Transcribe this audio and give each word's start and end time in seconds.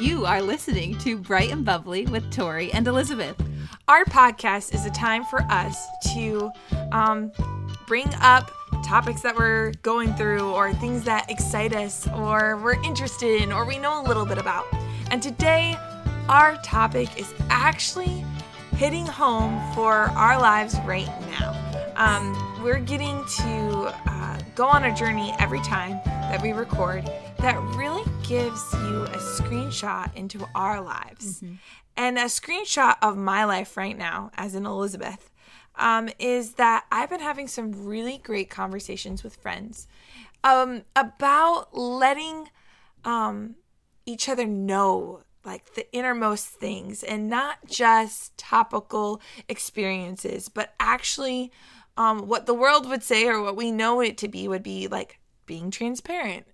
You 0.00 0.24
are 0.24 0.40
listening 0.40 0.96
to 1.00 1.18
Bright 1.18 1.50
and 1.50 1.62
Bubbly 1.62 2.06
with 2.06 2.32
Tori 2.32 2.72
and 2.72 2.88
Elizabeth. 2.88 3.36
Our 3.86 4.06
podcast 4.06 4.72
is 4.72 4.86
a 4.86 4.90
time 4.90 5.24
for 5.24 5.42
us 5.50 5.86
to 6.14 6.50
um, 6.90 7.30
bring 7.86 8.08
up 8.22 8.50
topics 8.82 9.20
that 9.20 9.36
we're 9.36 9.72
going 9.82 10.14
through 10.14 10.52
or 10.52 10.72
things 10.72 11.04
that 11.04 11.30
excite 11.30 11.74
us 11.74 12.08
or 12.14 12.56
we're 12.56 12.82
interested 12.82 13.42
in 13.42 13.52
or 13.52 13.66
we 13.66 13.76
know 13.76 14.00
a 14.00 14.04
little 14.04 14.24
bit 14.24 14.38
about. 14.38 14.64
And 15.10 15.22
today, 15.22 15.76
our 16.30 16.56
topic 16.62 17.20
is 17.20 17.34
actually 17.50 18.24
hitting 18.76 19.04
home 19.04 19.60
for 19.74 19.92
our 19.92 20.40
lives 20.40 20.76
right 20.86 21.10
now. 21.30 21.92
Um, 21.96 22.62
we're 22.64 22.80
getting 22.80 23.22
to 23.36 23.94
uh, 24.06 24.29
go 24.54 24.66
on 24.66 24.84
a 24.84 24.94
journey 24.94 25.34
every 25.38 25.60
time 25.60 26.00
that 26.04 26.42
we 26.42 26.52
record 26.52 27.04
that 27.38 27.58
really 27.76 28.04
gives 28.26 28.72
you 28.74 29.02
a 29.04 29.16
screenshot 29.16 30.14
into 30.14 30.46
our 30.54 30.80
lives. 30.80 31.42
And 31.96 32.18
a 32.18 32.24
screenshot 32.24 32.96
of 33.02 33.16
my 33.16 33.44
life 33.44 33.76
right 33.76 33.96
now, 33.96 34.30
as 34.34 34.54
in 34.54 34.66
Elizabeth, 34.66 35.30
um, 35.76 36.08
is 36.18 36.54
that 36.54 36.84
I've 36.92 37.10
been 37.10 37.20
having 37.20 37.48
some 37.48 37.86
really 37.86 38.18
great 38.18 38.50
conversations 38.50 39.22
with 39.22 39.36
friends 39.36 39.86
um, 40.44 40.82
about 40.94 41.76
letting 41.76 42.48
um, 43.04 43.56
each 44.06 44.28
other 44.28 44.46
know 44.46 45.22
like 45.44 45.74
the 45.74 45.90
innermost 45.94 46.48
things 46.48 47.02
and 47.02 47.28
not 47.28 47.58
just 47.66 48.36
topical 48.36 49.22
experiences, 49.48 50.48
but 50.50 50.74
actually 50.78 51.50
um, 51.96 52.26
what 52.26 52.46
the 52.46 52.54
world 52.54 52.88
would 52.88 53.02
say 53.02 53.26
or 53.26 53.42
what 53.42 53.56
we 53.56 53.70
know 53.70 54.00
it 54.00 54.16
to 54.18 54.28
be 54.28 54.48
would 54.48 54.62
be 54.62 54.88
like 54.88 55.20
being 55.46 55.70
transparent 55.70 56.46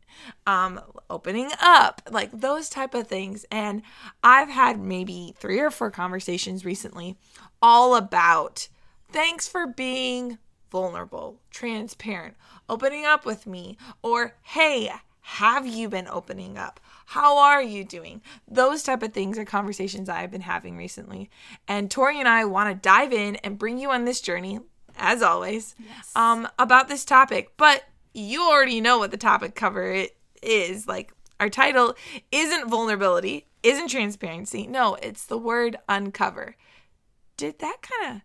um 0.47 0.81
opening 1.11 1.51
up 1.61 2.01
like 2.11 2.31
those 2.33 2.71
type 2.71 2.95
of 2.95 3.07
things. 3.07 3.45
And 3.51 3.83
i've 4.25 4.49
had 4.49 4.81
maybe 4.81 5.35
three 5.39 5.61
or 5.61 5.71
four 5.71 5.91
conversations 5.91 6.65
recently 6.65 7.17
all 7.61 7.95
about 7.95 8.69
thanks 9.11 9.47
for 9.47 9.67
being 9.67 10.39
vulnerable 10.70 11.41
transparent 11.50 12.34
opening 12.69 13.05
up 13.05 13.27
with 13.27 13.47
me 13.47 13.77
or 14.03 14.34
hey 14.43 14.91
have 15.28 15.67
you 15.67 15.89
been 15.89 16.06
opening 16.06 16.56
up? 16.56 16.78
How 17.06 17.37
are 17.39 17.61
you 17.61 17.83
doing? 17.83 18.23
Those 18.47 18.84
type 18.84 19.03
of 19.03 19.12
things 19.12 19.37
are 19.39 19.45
conversations 19.45 20.09
i've 20.09 20.31
been 20.31 20.43
having 20.43 20.77
recently. 20.77 21.31
And 21.67 21.91
tori 21.91 22.21
and 22.21 22.28
i 22.28 22.45
want 22.45 22.71
to 22.71 22.89
dive 22.89 23.12
in 23.12 23.34
and 23.37 23.59
bring 23.59 23.78
you 23.78 23.91
on 23.91 24.05
this 24.05 24.21
journey 24.21 24.61
as 24.98 25.22
always 25.22 25.75
um 26.14 26.48
about 26.58 26.89
this 26.89 27.05
topic. 27.05 27.52
But 27.56 27.84
you 28.14 28.42
already 28.42 28.80
know 28.80 28.98
what 28.98 29.11
the 29.11 29.16
topic 29.16 29.55
cover 29.55 29.91
it 29.92 30.16
is. 30.42 30.86
Like 30.86 31.12
our 31.38 31.50
title 31.50 31.94
isn't 32.33 32.69
vulnerability 32.69 33.47
isn't 33.62 33.88
transparency. 33.88 34.66
No 34.66 34.94
it's 34.97 35.25
the 35.27 35.38
word 35.38 35.77
uncover. 35.88 36.56
Did 37.36 37.58
that 37.58 37.78
kind 37.83 38.16
of 38.16 38.22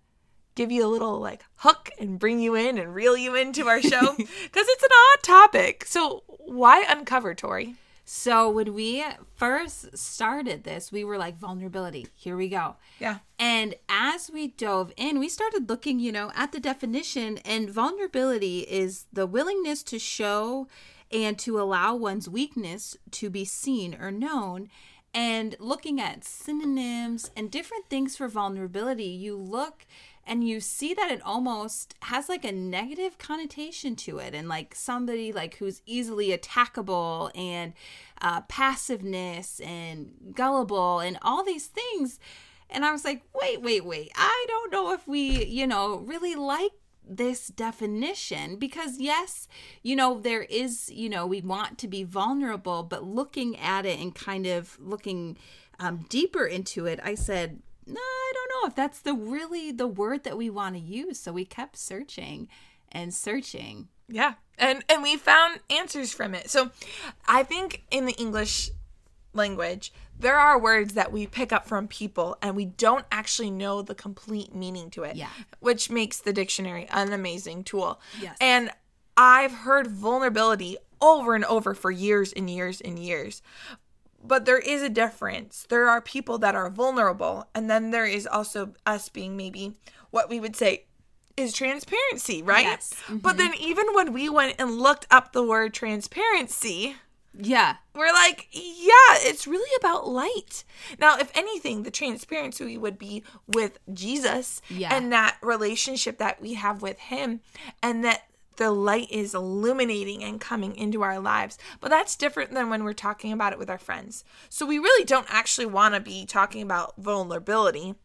give 0.56 0.72
you 0.72 0.86
a 0.86 0.88
little 0.88 1.20
like 1.20 1.44
hook 1.58 1.90
and 2.00 2.20
bring 2.20 2.40
you 2.40 2.56
in 2.56 2.78
and 2.78 2.94
reel 2.96 3.18
you 3.18 3.36
into 3.36 3.68
our 3.68 3.82
show? 3.82 4.16
Because 4.18 4.68
it's 4.70 4.84
an 4.84 4.90
odd 4.92 5.24
topic. 5.24 5.86
So 5.86 6.24
why 6.28 6.84
uncover 6.88 7.34
tori 7.34 7.76
So, 8.14 8.50
when 8.50 8.74
we 8.74 9.06
first 9.38 9.98
started 9.98 10.66
this, 10.66 10.92
we 10.92 11.06
were 11.06 11.18
like, 11.18 11.38
vulnerability, 11.40 12.08
here 12.14 12.36
we 12.36 12.50
go. 12.50 12.76
yeah 13.00 13.20
And 13.40 13.76
as 13.88 14.30
we 14.30 14.50
dove 14.50 14.92
in, 14.98 15.18
we 15.18 15.30
started 15.30 15.70
looking, 15.70 16.02
you 16.02 16.12
know, 16.12 16.30
at 16.36 16.52
the 16.52 16.60
definition, 16.60 17.38
and 17.46 17.70
vulnerability 17.70 18.60
is 18.70 19.06
the 19.14 19.26
willingness 19.26 19.82
to 19.84 19.98
show 19.98 20.68
and 21.10 21.40
to 21.40 21.58
allow 21.58 21.96
one's 21.96 22.28
weakness 22.28 22.98
to 23.12 23.30
be 23.30 23.46
seen 23.46 23.96
or 23.96 24.12
known. 24.12 24.68
And 25.14 25.56
looking 25.58 26.02
at 26.02 26.26
synonyms 26.26 27.32
and 27.38 27.50
different 27.50 27.90
things 27.90 28.18
for 28.18 28.28
vulnerability, 28.28 29.06
you 29.06 29.38
look 29.38 29.86
and 30.32 30.48
you 30.48 30.62
see 30.62 30.94
that 30.94 31.12
it 31.12 31.22
almost 31.26 31.94
has 32.04 32.30
like 32.30 32.46
a 32.46 32.54
negative 32.54 33.18
connotation 33.18 33.98
to 33.98 34.18
it 34.18 34.34
and 34.34 34.48
like 34.48 34.74
somebody 34.74 35.34
like 35.34 35.58
who's 35.58 35.82
easily 35.86 36.30
attackable 36.30 37.30
and 37.36 37.74
uh, 38.22 38.40
passiveness 38.42 39.60
and 39.60 40.10
gullible 40.34 41.02
and 41.02 41.20
all 41.22 41.44
these 41.44 41.68
things 41.68 42.18
and 42.70 42.86
I 42.86 42.94
was 42.94 43.04
like, 43.04 43.24
wait, 43.36 43.62
wait, 43.62 43.84
wait. 43.84 44.14
I 44.16 44.46
don't 44.48 44.72
know 44.72 44.94
if 44.94 45.06
we, 45.06 45.44
you 45.44 45.68
know, 45.68 45.98
really 45.98 46.36
like 46.36 46.72
this 47.06 47.48
definition 47.48 48.56
because, 48.56 48.98
yes, 48.98 49.50
you 49.84 49.94
know, 49.94 50.22
there 50.22 50.44
is, 50.44 50.90
you 50.90 51.10
know, 51.10 51.28
we 51.28 51.42
want 51.42 51.78
to 51.80 51.90
be 51.90 52.06
vulnerable, 52.06 52.84
but 52.84 53.04
looking 53.04 53.58
at 53.58 53.86
it 53.86 54.00
and 54.00 54.16
kind 54.16 54.48
of 54.48 54.80
looking 54.80 55.38
um, 55.82 56.06
deeper 56.08 56.46
into 56.46 56.86
it, 56.86 57.02
I 57.04 57.16
said, 57.16 57.62
no, 57.86 58.00
I 58.00 58.32
don't 58.34 58.52
know 58.62 58.68
if 58.68 58.76
that's 58.76 59.00
the 59.00 59.14
really 59.14 59.72
the 59.72 59.88
word 59.88 60.24
that 60.24 60.38
we 60.38 60.50
want 60.50 60.76
to 60.76 60.82
use. 60.82 61.20
So 61.20 61.32
we 61.32 61.46
kept 61.46 61.78
searching 61.78 62.48
and 62.92 63.14
searching. 63.14 63.88
Yeah. 64.08 64.34
And 64.58 64.84
and 64.90 65.02
we 65.02 65.18
found 65.18 65.60
answers 65.70 66.14
from 66.14 66.36
it. 66.36 66.50
So 66.50 66.72
I 67.28 67.44
think 67.44 67.84
in 67.92 68.06
the 68.06 68.14
English 68.14 68.70
language, 69.34 69.94
there 70.20 70.38
are 70.38 70.60
words 70.60 70.94
that 70.94 71.12
we 71.12 71.26
pick 71.26 71.52
up 71.52 71.68
from 71.68 71.88
people 71.88 72.38
and 72.42 72.56
we 72.56 72.66
don't 72.66 73.06
actually 73.12 73.50
know 73.50 73.82
the 73.82 73.96
complete 73.96 74.54
meaning 74.54 74.90
to 74.92 75.04
it. 75.04 75.16
Yeah. 75.16 75.30
Which 75.60 75.90
makes 75.90 76.20
the 76.20 76.34
dictionary 76.34 76.88
an 76.92 77.14
amazing 77.14 77.64
tool. 77.64 78.00
Yes. 78.22 78.38
And 78.40 78.70
I've 79.18 79.52
heard 79.52 79.88
vulnerability 79.88 80.78
over 81.02 81.34
and 81.34 81.46
over 81.46 81.74
for 81.74 81.90
years 81.90 82.32
and 82.34 82.50
years 82.50 82.82
and 82.82 83.00
years. 83.00 83.42
But 84.24 84.46
there 84.46 84.60
is 84.60 84.82
a 84.82 84.90
difference. 84.90 85.66
There 85.70 85.88
are 85.90 86.02
people 86.02 86.38
that 86.40 86.56
are 86.56 86.70
vulnerable, 86.70 87.48
and 87.56 87.70
then 87.70 87.92
there 87.92 88.06
is 88.06 88.28
also 88.28 88.74
us 88.86 89.10
being 89.10 89.36
maybe 89.36 89.78
what 90.12 90.30
we 90.30 90.40
would 90.40 90.56
say 90.56 90.86
is 91.38 91.54
transparency, 91.54 92.44
right? 92.44 92.66
Yes. 92.66 92.94
But 93.10 93.38
then 93.38 93.54
mm-hmm. 93.54 93.64
even 93.64 93.86
when 93.94 94.14
we 94.14 94.30
went 94.30 94.56
and 94.60 94.78
looked 94.80 95.08
up 95.10 95.32
the 95.34 95.44
word 95.44 95.74
transparency, 95.74 96.96
Yeah. 97.34 97.78
we're 97.96 98.14
like, 98.14 98.48
yeah, 98.52 99.16
it's 99.18 99.48
really 99.48 99.72
about 99.80 100.08
light. 100.08 100.64
Now, 101.00 101.18
if 101.18 101.32
anything, 101.36 101.84
the 101.84 101.92
transparency 101.92 102.78
would 102.78 103.00
be 103.00 103.24
with 103.48 103.80
Jesus 103.94 104.62
Yeah. 104.70 104.94
and 104.94 105.12
that 105.14 105.38
relationship 105.42 106.18
that 106.18 106.42
we 106.42 106.56
have 106.56 106.82
with 106.82 107.00
him 107.00 107.40
and 107.82 108.04
that 108.04 108.24
the 108.58 108.72
light 108.72 109.10
is 109.12 109.34
illuminating 109.34 110.24
and 110.24 110.40
coming 110.42 110.76
into 110.76 111.02
our 111.02 111.20
lives. 111.20 111.58
But 111.80 111.90
that's 111.90 112.16
different 112.16 112.52
than 112.54 112.70
when 112.70 112.84
we're 112.84 112.94
talking 112.94 113.32
about 113.32 113.54
it 113.54 113.60
with 113.60 113.70
our 113.70 113.78
friends. 113.78 114.24
So 114.50 114.66
we 114.66 114.78
really 114.80 115.06
don't 115.06 115.28
actually 115.30 115.66
want 115.68 115.96
to 115.96 116.00
be 116.02 116.26
talking 116.26 116.62
about 116.62 116.96
vulnerability 116.98 117.96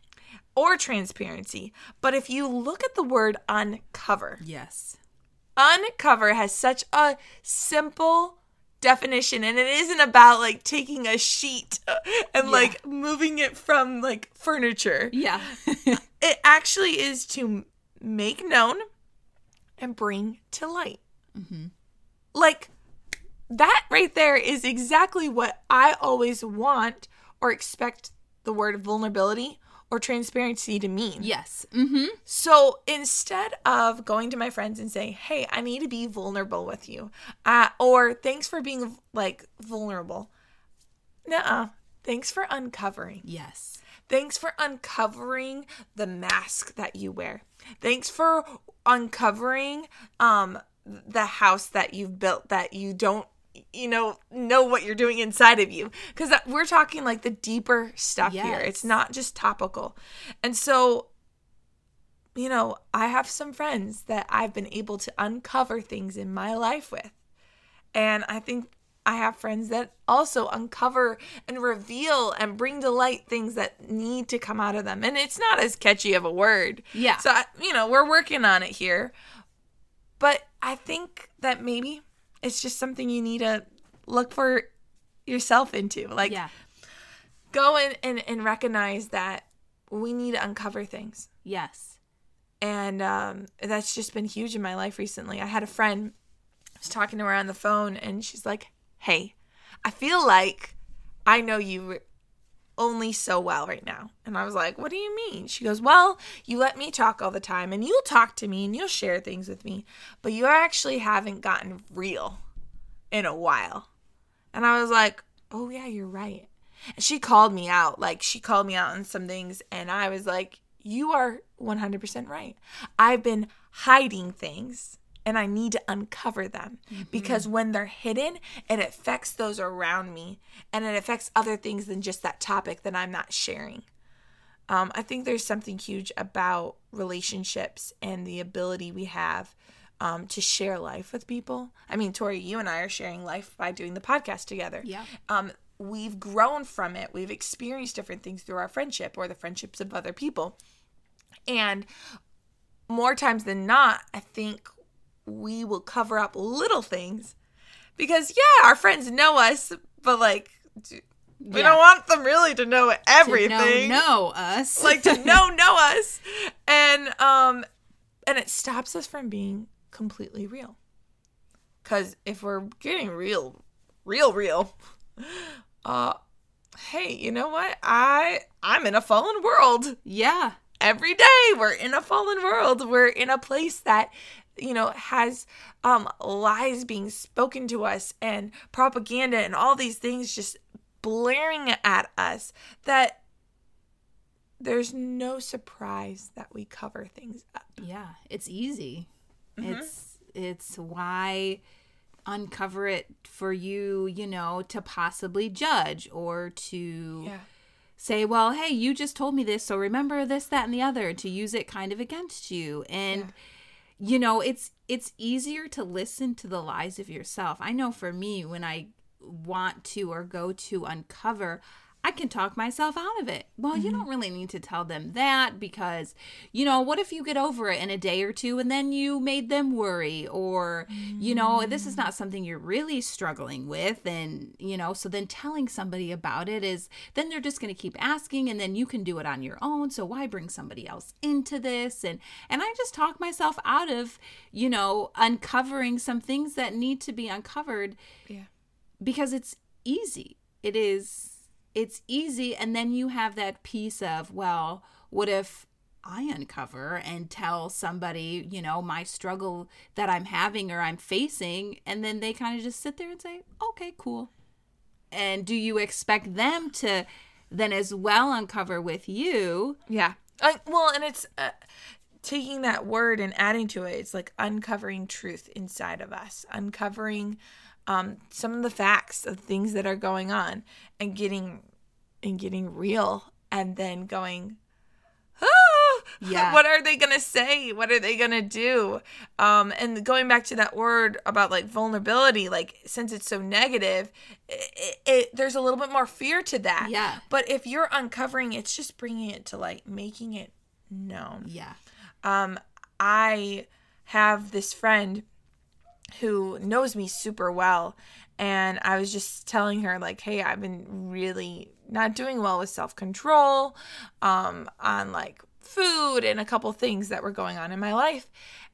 or 0.55 0.77
transparency. 0.77 1.73
But 2.01 2.15
if 2.15 2.31
you 2.31 2.49
look 2.49 2.83
at 2.85 2.95
the 2.95 3.03
word 3.03 3.37
uncover, 3.49 4.39
Yes. 4.43 4.97
uncover 5.57 6.35
has 6.35 6.53
such 6.55 6.85
a 6.93 7.17
simple 7.43 8.39
definition 8.81 9.43
and 9.43 9.59
it 9.59 9.67
isn't 9.67 10.01
about 10.01 10.39
like 10.39 10.63
taking 10.63 11.07
a 11.07 11.17
sheet 11.19 11.81
uh, 11.89 11.97
and 12.35 12.51
like 12.51 12.85
moving 12.87 13.39
it 13.39 13.57
from 13.57 14.01
like 14.01 14.31
furniture 14.35 15.09
Yeah. 15.13 15.41
it 16.23 16.39
actually 16.45 17.01
is 17.01 17.27
to 17.29 17.65
make 18.01 18.47
known 18.47 18.77
and 19.87 19.97
bring 19.97 20.39
to 20.51 20.67
light 20.67 21.01
like 22.35 22.71
that 23.49 23.85
right 23.91 24.15
there 24.15 24.37
is 24.37 24.65
exactly 24.65 25.29
what 25.29 25.63
i 25.71 25.95
always 26.01 26.45
want 26.45 27.07
or 27.41 27.53
expect 27.53 28.11
the 28.45 28.53
word 28.53 28.83
vulnerability 28.83 29.59
or 29.89 30.01
transparency 30.01 30.81
to 30.81 30.89
mean 30.89 31.19
yes. 31.23 31.65
Mm-hmm. 31.71 32.07
so 32.25 32.81
instead 32.89 33.53
of 33.65 34.05
going 34.05 34.31
to 34.31 34.37
my 34.37 34.51
friends 34.51 34.81
and 34.81 34.91
saying, 34.91 35.13
"Hey, 35.13 35.47
I 35.51 35.61
need 35.61 35.81
to 35.83 35.89
be 35.89 36.09
vulnerable 36.09 36.67
with 36.67 36.89
you," 36.89 37.13
uh, 37.45 37.69
or 37.79 38.13
"Thanks 38.13 38.49
for 38.49 38.61
being 38.61 38.99
like 39.13 39.45
vulnerable," 39.61 40.31
Nuh-uh. 41.27 41.69
Thanks 42.03 42.31
for 42.31 42.47
uncovering. 42.51 43.23
Yes. 43.25 43.76
Thanks 44.09 44.39
for 44.39 44.53
uncovering 44.59 45.67
the 45.95 46.07
mask 46.07 46.75
that 46.77 46.97
you 46.97 47.13
wear. 47.13 47.43
Thanks 47.81 48.09
for 48.11 48.45
uncovering 48.85 49.89
um 50.21 50.59
the 50.85 51.27
house 51.27 51.67
that 51.67 51.95
you've 51.95 52.21
built 52.21 52.49
that 52.49 52.73
you 52.73 52.95
don't 52.95 53.27
you 53.73 53.89
know 53.89 54.17
know 54.31 54.63
what 54.63 54.85
you're 54.85 54.95
doing 54.95 55.19
inside 55.19 55.59
of 55.59 55.71
you. 55.71 55.91
Because 56.09 56.33
we're 56.47 56.67
talking 56.67 57.05
like 57.05 57.23
the 57.23 57.31
deeper 57.31 57.93
stuff 57.97 58.33
here. 58.33 58.61
It's 58.61 58.85
not 58.85 59.13
just 59.13 59.35
topical. 59.35 59.97
And 60.43 60.57
so 60.57 61.09
you 62.37 62.51
know 62.51 62.77
i 62.93 63.07
have 63.07 63.27
some 63.27 63.51
friends 63.51 64.03
that 64.03 64.27
i've 64.29 64.53
been 64.53 64.69
able 64.71 64.99
to 64.99 65.11
uncover 65.17 65.81
things 65.81 66.17
in 66.17 66.33
my 66.33 66.55
life 66.55 66.93
with. 66.93 67.11
And 67.95 68.25
i 68.29 68.39
think 68.41 68.71
i 69.07 69.17
have 69.17 69.37
friends 69.37 69.71
that 69.71 69.93
also 70.07 70.49
uncover 70.49 71.17
and 71.49 71.63
reveal 71.63 72.33
and 72.39 72.57
bring 72.59 72.81
to 72.83 72.91
light 72.91 73.27
things 73.27 73.55
that 73.55 73.91
need 73.91 74.29
to 74.29 74.39
come 74.39 74.61
out 74.61 74.75
of 74.75 74.85
them 74.85 75.03
and 75.03 75.17
it's 75.17 75.39
not 75.39 75.59
as 75.59 75.75
catchy 75.77 76.13
of 76.13 76.25
a 76.25 76.31
word 76.31 76.83
Yeah. 76.93 77.17
so 77.17 77.31
I, 77.31 77.45
you 77.61 77.73
know 77.73 77.89
we're 77.89 78.09
working 78.09 78.45
on 78.45 78.63
it 78.63 78.73
here 78.73 79.13
but 80.19 80.43
i 80.61 80.75
think 80.75 81.31
that 81.41 81.63
maybe 81.63 82.03
it's 82.43 82.61
just 82.61 82.79
something 82.79 83.09
you 83.09 83.23
need 83.23 83.39
to 83.39 83.65
look 84.07 84.33
for 84.33 84.65
yourself 85.27 85.73
into 85.75 86.07
like 86.09 86.33
yeah. 86.33 86.49
go 87.53 87.77
in 87.77 87.95
and, 88.03 88.23
and 88.29 88.45
recognize 88.45 89.09
that 89.09 89.45
we 89.91 90.13
need 90.13 90.33
to 90.35 90.45
uncover 90.45 90.85
things. 90.85 91.29
Yes. 91.45 91.99
And 92.61 93.01
um, 93.03 93.47
that's 93.63 93.95
just 93.95 94.15
been 94.15 94.25
huge 94.25 94.55
in 94.57 94.63
my 94.63 94.75
life 94.75 94.99
recently. 94.99 95.41
I 95.41 95.47
had 95.47 95.63
a 95.63 95.67
friend 95.67 96.13
I 96.75 96.79
was 96.79 96.89
talking 96.89 97.19
to 97.19 97.25
her 97.25 97.33
on 97.33 97.47
the 97.47 97.55
phone, 97.55 97.97
and 97.97 98.25
she's 98.25 98.45
like, 98.45 98.69
"Hey, 98.99 99.35
I 99.85 99.91
feel 99.91 100.27
like 100.27 100.77
I 101.27 101.41
know 101.41 101.59
you 101.59 102.01
only 102.79 103.13
so 103.13 103.41
well 103.41 103.67
right 103.67 103.85
now." 103.85 104.11
And 104.25 104.37
I 104.37 104.45
was 104.45 104.55
like, 104.55 104.79
"What 104.79 104.91
do 104.91 104.97
you 104.97 105.15
mean?" 105.15 105.47
She 105.47 105.65
goes, 105.65 105.81
"Well, 105.81 106.19
you 106.45 106.59
let 106.59 106.77
me 106.77 106.91
talk 106.91 107.23
all 107.23 107.31
the 107.31 107.41
time, 107.41 107.73
and 107.73 107.85
you'll 107.85 108.03
talk 108.03 108.37
to 108.37 108.49
me, 108.49 108.65
and 108.65 108.77
you'll 108.77 108.89
share 108.89 109.21
things 109.21 109.49
with 109.49 109.65
me, 109.65 109.85
but 110.23 110.33
you 110.33 110.47
actually 110.47 110.99
haven't 110.99 111.41
gotten 111.41 111.85
real 111.91 112.39
in 113.11 113.27
a 113.27 113.35
while." 113.35 113.89
And 114.53 114.67
I 114.67 114.81
was 114.81 114.91
like, 114.91 115.23
"Oh 115.51 115.69
yeah, 115.69 115.87
you're 115.87 116.07
right." 116.07 116.49
And 116.95 117.03
she 117.03 117.19
called 117.19 117.53
me 117.53 117.69
out, 117.69 117.99
like 117.99 118.23
she 118.23 118.41
called 118.41 118.67
me 118.67 118.75
out 118.75 118.95
on 118.95 119.05
some 119.05 119.27
things, 119.27 119.63
and 119.71 119.91
I 119.91 120.09
was 120.09 120.27
like, 120.27 120.61
"You 120.79 121.13
are 121.13 121.41
100% 121.59 122.29
right. 122.29 122.57
I've 122.99 123.23
been 123.23 123.49
hiding 123.71 124.33
things." 124.33 124.99
And 125.27 125.37
I 125.37 125.47
need 125.47 125.73
to 125.73 125.83
uncover 125.89 126.47
them 126.47 126.79
mm-hmm. 126.91 127.03
because 127.11 127.49
when 127.49 127.73
they're 127.73 127.87
hidden, 127.87 128.39
it 128.71 128.79
affects 128.79 129.33
those 129.33 129.59
around 129.59 130.15
me 130.15 130.39
and 130.73 130.85
it 130.85 130.97
affects 130.97 131.33
other 131.35 131.57
things 131.57 131.87
than 131.87 132.01
just 132.01 132.23
that 132.23 132.41
topic 132.41 132.85
that 132.85 132.95
I'm 132.95 133.11
not 133.11 133.33
sharing. 133.33 133.83
Um, 134.69 134.93
I 134.95 135.03
think 135.03 135.25
there's 135.25 135.45
something 135.45 135.79
huge 135.79 136.13
about 136.17 136.77
relationships 136.93 137.93
and 138.01 138.27
the 138.27 138.41
ability 138.41 138.93
we 138.93 139.05
have 139.07 139.55
um, 140.01 140.27
to 140.29 140.41
share 140.41 140.79
life 140.79 141.13
with 141.13 141.27
people. 141.27 141.71
I 141.89 141.97
mean, 141.97 142.13
Tori, 142.13 142.39
you 142.39 142.59
and 142.59 142.69
I 142.69 142.81
are 142.81 142.89
sharing 142.89 143.25
life 143.25 143.55
by 143.57 143.73
doing 143.73 143.95
the 143.95 144.01
podcast 144.01 144.47
together. 144.47 144.83
Yeah. 144.85 145.05
Um, 145.29 145.53
we've 145.79 146.21
grown 146.21 146.65
from 146.65 146.95
it. 146.97 147.11
We've 147.13 147.31
experienced 147.31 147.97
different 147.97 148.23
things 148.23 148.43
through 148.43 148.57
our 148.57 148.69
friendship 148.69 149.17
or 149.19 149.27
the 149.27 149.35
friendships 149.35 149.81
of 149.81 149.93
other 149.93 150.13
people. 150.13 150.57
And 151.49 151.87
more 152.89 153.15
times 153.15 153.45
than 153.45 153.67
not, 153.67 154.03
I 154.15 154.21
think 154.21 154.69
we 155.27 155.65
will 155.65 155.81
cover 155.81 156.19
up 156.19 156.35
little 156.35 156.83
things 156.83 157.35
because 157.97 158.33
yeah, 158.37 158.69
our 158.69 158.77
friends 158.77 159.11
know 159.11 159.39
us, 159.39 159.73
but 160.03 160.19
like 160.19 160.51
we 161.39 161.61
yeah. 161.61 161.69
don't 161.69 161.79
want 161.79 162.07
them 162.07 162.25
really 162.25 162.55
to 162.55 162.65
know 162.65 162.95
everything. 163.07 163.49
To 163.51 163.89
know, 163.89 164.01
know 164.01 164.33
us, 164.35 164.83
like 164.85 165.03
to 165.03 165.17
know 165.25 165.49
know 165.49 165.77
us, 165.79 166.21
and 166.67 167.09
um, 167.21 167.65
and 168.27 168.39
it 168.39 168.49
stops 168.49 168.97
us 168.97 169.07
from 169.07 169.29
being 169.29 169.67
completely 169.91 170.47
real. 170.47 170.77
Because 171.83 172.17
if 172.25 172.43
we're 172.43 172.69
getting 172.81 173.11
real, 173.11 173.63
real, 174.05 174.33
real, 174.33 174.75
uh, 175.85 176.15
hey, 176.91 177.13
you 177.13 177.31
know 177.31 177.49
what? 177.49 177.77
I 177.83 178.41
I'm 178.63 178.87
in 178.87 178.95
a 178.95 179.01
fallen 179.01 179.43
world. 179.43 179.97
Yeah. 180.05 180.53
Every 180.79 181.15
day 181.15 181.25
we're 181.57 181.73
in 181.73 181.95
a 181.95 182.03
fallen 182.03 182.43
world. 182.43 182.87
We're 182.89 183.09
in 183.09 183.31
a 183.31 183.39
place 183.39 183.81
that 183.81 184.11
you 184.59 184.73
know 184.73 184.91
has 184.91 185.47
um 185.85 186.09
lies 186.21 186.85
being 186.85 187.11
spoken 187.11 187.69
to 187.69 187.85
us 187.85 188.15
and 188.23 188.51
propaganda 188.73 189.39
and 189.39 189.55
all 189.55 189.75
these 189.75 189.99
things 189.99 190.35
just 190.35 190.57
blaring 191.03 191.75
at 191.85 192.11
us 192.17 192.53
that 192.85 193.21
there's 194.61 194.93
no 194.95 195.39
surprise 195.39 196.31
that 196.35 196.49
we 196.53 196.65
cover 196.65 197.07
things 197.15 197.45
up. 197.55 197.67
Yeah, 197.83 198.09
it's 198.31 198.49
easy. 198.49 199.09
Mm-hmm. 199.59 199.75
It's 199.75 200.19
it's 200.35 200.79
why 200.79 201.61
uncover 202.27 202.89
it 202.89 203.07
for 203.25 203.53
you, 203.53 204.07
you 204.07 204.27
know, 204.27 204.63
to 204.69 204.83
possibly 204.83 205.49
judge 205.49 206.09
or 206.13 206.51
to 206.51 207.23
yeah. 207.27 207.39
say, 207.97 208.25
well, 208.25 208.53
hey, 208.53 208.73
you 208.73 208.93
just 208.93 209.15
told 209.15 209.35
me 209.35 209.45
this, 209.45 209.63
so 209.63 209.77
remember 209.77 210.27
this, 210.27 210.47
that, 210.47 210.65
and 210.65 210.75
the 210.75 210.83
other, 210.83 211.13
to 211.13 211.31
use 211.31 211.55
it 211.55 211.69
kind 211.69 211.93
of 211.93 212.01
against 212.01 212.51
you. 212.51 212.85
And 212.89 213.21
yeah 213.21 213.31
you 213.99 214.19
know 214.19 214.41
it's 214.41 214.73
it's 214.89 215.13
easier 215.19 215.69
to 215.69 215.83
listen 215.83 216.35
to 216.37 216.47
the 216.47 216.63
lies 216.63 216.99
of 216.99 217.09
yourself. 217.09 217.59
I 217.61 217.73
know 217.73 217.93
for 217.93 218.13
me 218.13 218.45
when 218.45 218.65
i 218.65 218.89
want 219.21 219.83
to 219.83 220.13
or 220.13 220.23
go 220.23 220.53
to 220.53 220.85
uncover 220.85 221.61
I 222.07 222.13
can 222.13 222.29
talk 222.29 222.57
myself 222.57 222.97
out 222.97 223.21
of 223.21 223.29
it. 223.29 223.47
Well, 223.59 223.73
mm-hmm. 223.73 223.83
you 223.83 223.91
don't 223.91 224.07
really 224.07 224.31
need 224.31 224.49
to 224.51 224.61
tell 224.61 224.85
them 224.85 225.15
that 225.15 225.59
because, 225.59 226.15
you 226.53 226.65
know, 226.65 226.81
what 226.81 227.01
if 227.01 227.11
you 227.11 227.25
get 227.25 227.37
over 227.37 227.69
it 227.69 227.83
in 227.83 227.91
a 227.91 227.99
day 227.99 228.23
or 228.23 228.33
two 228.33 228.61
and 228.61 228.71
then 228.71 228.93
you 228.93 229.19
made 229.19 229.49
them 229.49 229.75
worry? 229.75 230.25
Or, 230.29 230.87
mm-hmm. 230.89 231.21
you 231.21 231.35
know, 231.35 231.67
this 231.67 231.85
is 231.85 231.97
not 231.97 232.15
something 232.15 232.45
you're 232.45 232.61
really 232.61 233.01
struggling 233.01 233.67
with. 233.67 234.07
And, 234.07 234.55
you 234.61 234.77
know, 234.77 234.93
so 234.93 235.09
then 235.09 235.27
telling 235.27 235.67
somebody 235.67 236.13
about 236.13 236.49
it 236.49 236.63
is 236.63 236.89
then 237.15 237.29
they're 237.29 237.41
just 237.41 237.61
going 237.61 237.75
to 237.75 237.83
keep 237.83 237.97
asking 237.99 238.49
and 238.49 238.61
then 238.61 238.77
you 238.77 238.87
can 238.87 239.03
do 239.03 239.19
it 239.19 239.27
on 239.27 239.43
your 239.43 239.59
own. 239.61 239.91
So 239.91 240.05
why 240.05 240.29
bring 240.29 240.49
somebody 240.49 240.87
else 240.87 241.13
into 241.23 241.59
this? 241.59 242.05
And, 242.05 242.21
and 242.49 242.63
I 242.63 242.73
just 242.77 242.95
talk 242.95 243.19
myself 243.19 243.59
out 243.65 243.91
of, 243.91 244.21
you 244.53 244.71
know, 244.71 245.11
uncovering 245.17 245.99
some 245.99 246.21
things 246.21 246.55
that 246.55 246.73
need 246.73 247.01
to 247.01 247.13
be 247.13 247.27
uncovered. 247.27 247.97
Yeah. 248.29 248.45
Because 249.03 249.33
it's 249.33 249.57
easy. 249.85 250.37
It 250.63 250.77
is 250.77 251.36
it's 251.77 252.03
easy 252.09 252.57
and 252.57 252.75
then 252.75 252.91
you 252.91 253.09
have 253.09 253.37
that 253.37 253.63
piece 253.63 254.03
of 254.03 254.33
well 254.33 254.83
what 255.11 255.29
if 255.29 255.67
I 256.09 256.23
uncover 256.23 257.03
and 257.05 257.29
tell 257.29 257.69
somebody, 257.69 258.47
you 258.49 258.63
know, 258.63 258.81
my 258.81 259.03
struggle 259.03 259.69
that 259.97 260.09
I'm 260.09 260.27
having 260.27 260.71
or 260.71 260.81
I'm 260.81 260.97
facing, 260.97 261.81
and 261.85 262.05
then 262.05 262.21
they 262.21 262.33
kind 262.33 262.57
of 262.57 262.63
just 262.63 262.81
sit 262.81 262.97
there 262.97 263.11
and 263.11 263.21
say, 263.21 263.43
okay, 263.71 263.93
cool. 263.99 264.31
And 265.11 265.45
do 265.45 265.55
you 265.55 265.79
expect 265.79 266.35
them 266.35 266.71
to 266.71 267.07
then 267.51 267.73
as 267.73 267.93
well 267.93 268.33
uncover 268.33 268.81
with 268.81 269.09
you? 269.09 269.77
Yeah. 269.89 270.15
Uh, 270.41 270.55
well, 270.67 270.93
and 270.95 271.03
it's 271.03 271.27
uh, 271.39 271.51
taking 272.23 272.63
that 272.63 272.87
word 272.87 273.21
and 273.21 273.33
adding 273.37 273.69
to 273.69 273.85
it, 273.85 273.93
it's 273.93 274.15
like 274.15 274.33
uncovering 274.39 275.07
truth 275.07 275.49
inside 275.57 276.01
of 276.01 276.13
us, 276.13 276.45
uncovering 276.53 277.39
um, 277.87 278.17
some 278.31 278.53
of 278.55 278.63
the 278.63 278.71
facts 278.71 279.27
of 279.27 279.39
things 279.39 279.73
that 279.73 279.87
are 279.87 279.97
going 279.97 280.33
on 280.33 280.65
and 280.99 281.15
getting 281.15 281.61
and 282.23 282.39
getting 282.39 282.75
real 282.75 283.33
and 283.53 283.77
then 283.77 284.07
going 284.07 284.57
ah, 285.41 286.01
yeah. 286.21 286.53
what 286.53 286.67
are 286.67 286.83
they 286.83 286.97
gonna 286.97 287.21
say? 287.21 287.73
What 287.73 287.93
are 287.93 288.01
they 288.01 288.17
gonna 288.17 288.43
do? 288.43 289.01
Um 289.39 289.73
and 289.79 290.05
going 290.05 290.29
back 290.29 290.45
to 290.45 290.57
that 290.57 290.75
word 290.75 291.19
about 291.27 291.51
like 291.51 291.67
vulnerability 291.67 292.49
like 292.49 292.75
since 292.87 293.13
it's 293.13 293.29
so 293.29 293.41
negative 293.41 294.11
it, 294.49 294.97
it, 295.07 295.37
there's 295.37 295.55
a 295.55 295.61
little 295.61 295.79
bit 295.79 295.93
more 295.93 296.07
fear 296.07 296.43
to 296.43 296.59
that. 296.61 296.89
Yeah. 296.91 297.19
But 297.29 297.49
if 297.49 297.67
you're 297.67 297.89
uncovering 297.93 298.53
it's 298.53 298.75
just 298.75 298.97
bringing 298.97 299.31
it 299.31 299.47
to 299.47 299.57
like 299.57 299.87
making 299.87 300.35
it 300.35 300.53
known. 300.91 301.45
Yeah. 301.47 301.75
Um 302.25 302.59
i 302.99 303.67
have 304.05 304.53
this 304.53 304.73
friend 304.73 305.23
who 306.21 306.59
knows 306.61 306.97
me 306.97 307.09
super 307.09 307.51
well 307.51 307.97
and 308.39 308.79
I 308.83 308.99
was 308.99 309.13
just 309.13 309.47
telling 309.47 309.83
her 309.83 309.99
like, 309.99 310.21
"Hey, 310.21 310.43
I've 310.43 310.61
been 310.61 311.09
really 311.09 311.73
not 311.89 312.15
doing 312.15 312.43
well 312.43 312.59
with 312.59 312.69
self-control 312.69 313.77
um 314.23 314.69
on 314.81 315.13
like 315.13 315.43
food 315.61 316.25
and 316.25 316.39
a 316.39 316.45
couple 316.45 316.73
things 316.73 317.09
that 317.09 317.23
were 317.23 317.31
going 317.31 317.57
on 317.59 317.73
in 317.73 317.81
my 317.81 317.95
life." 317.95 318.29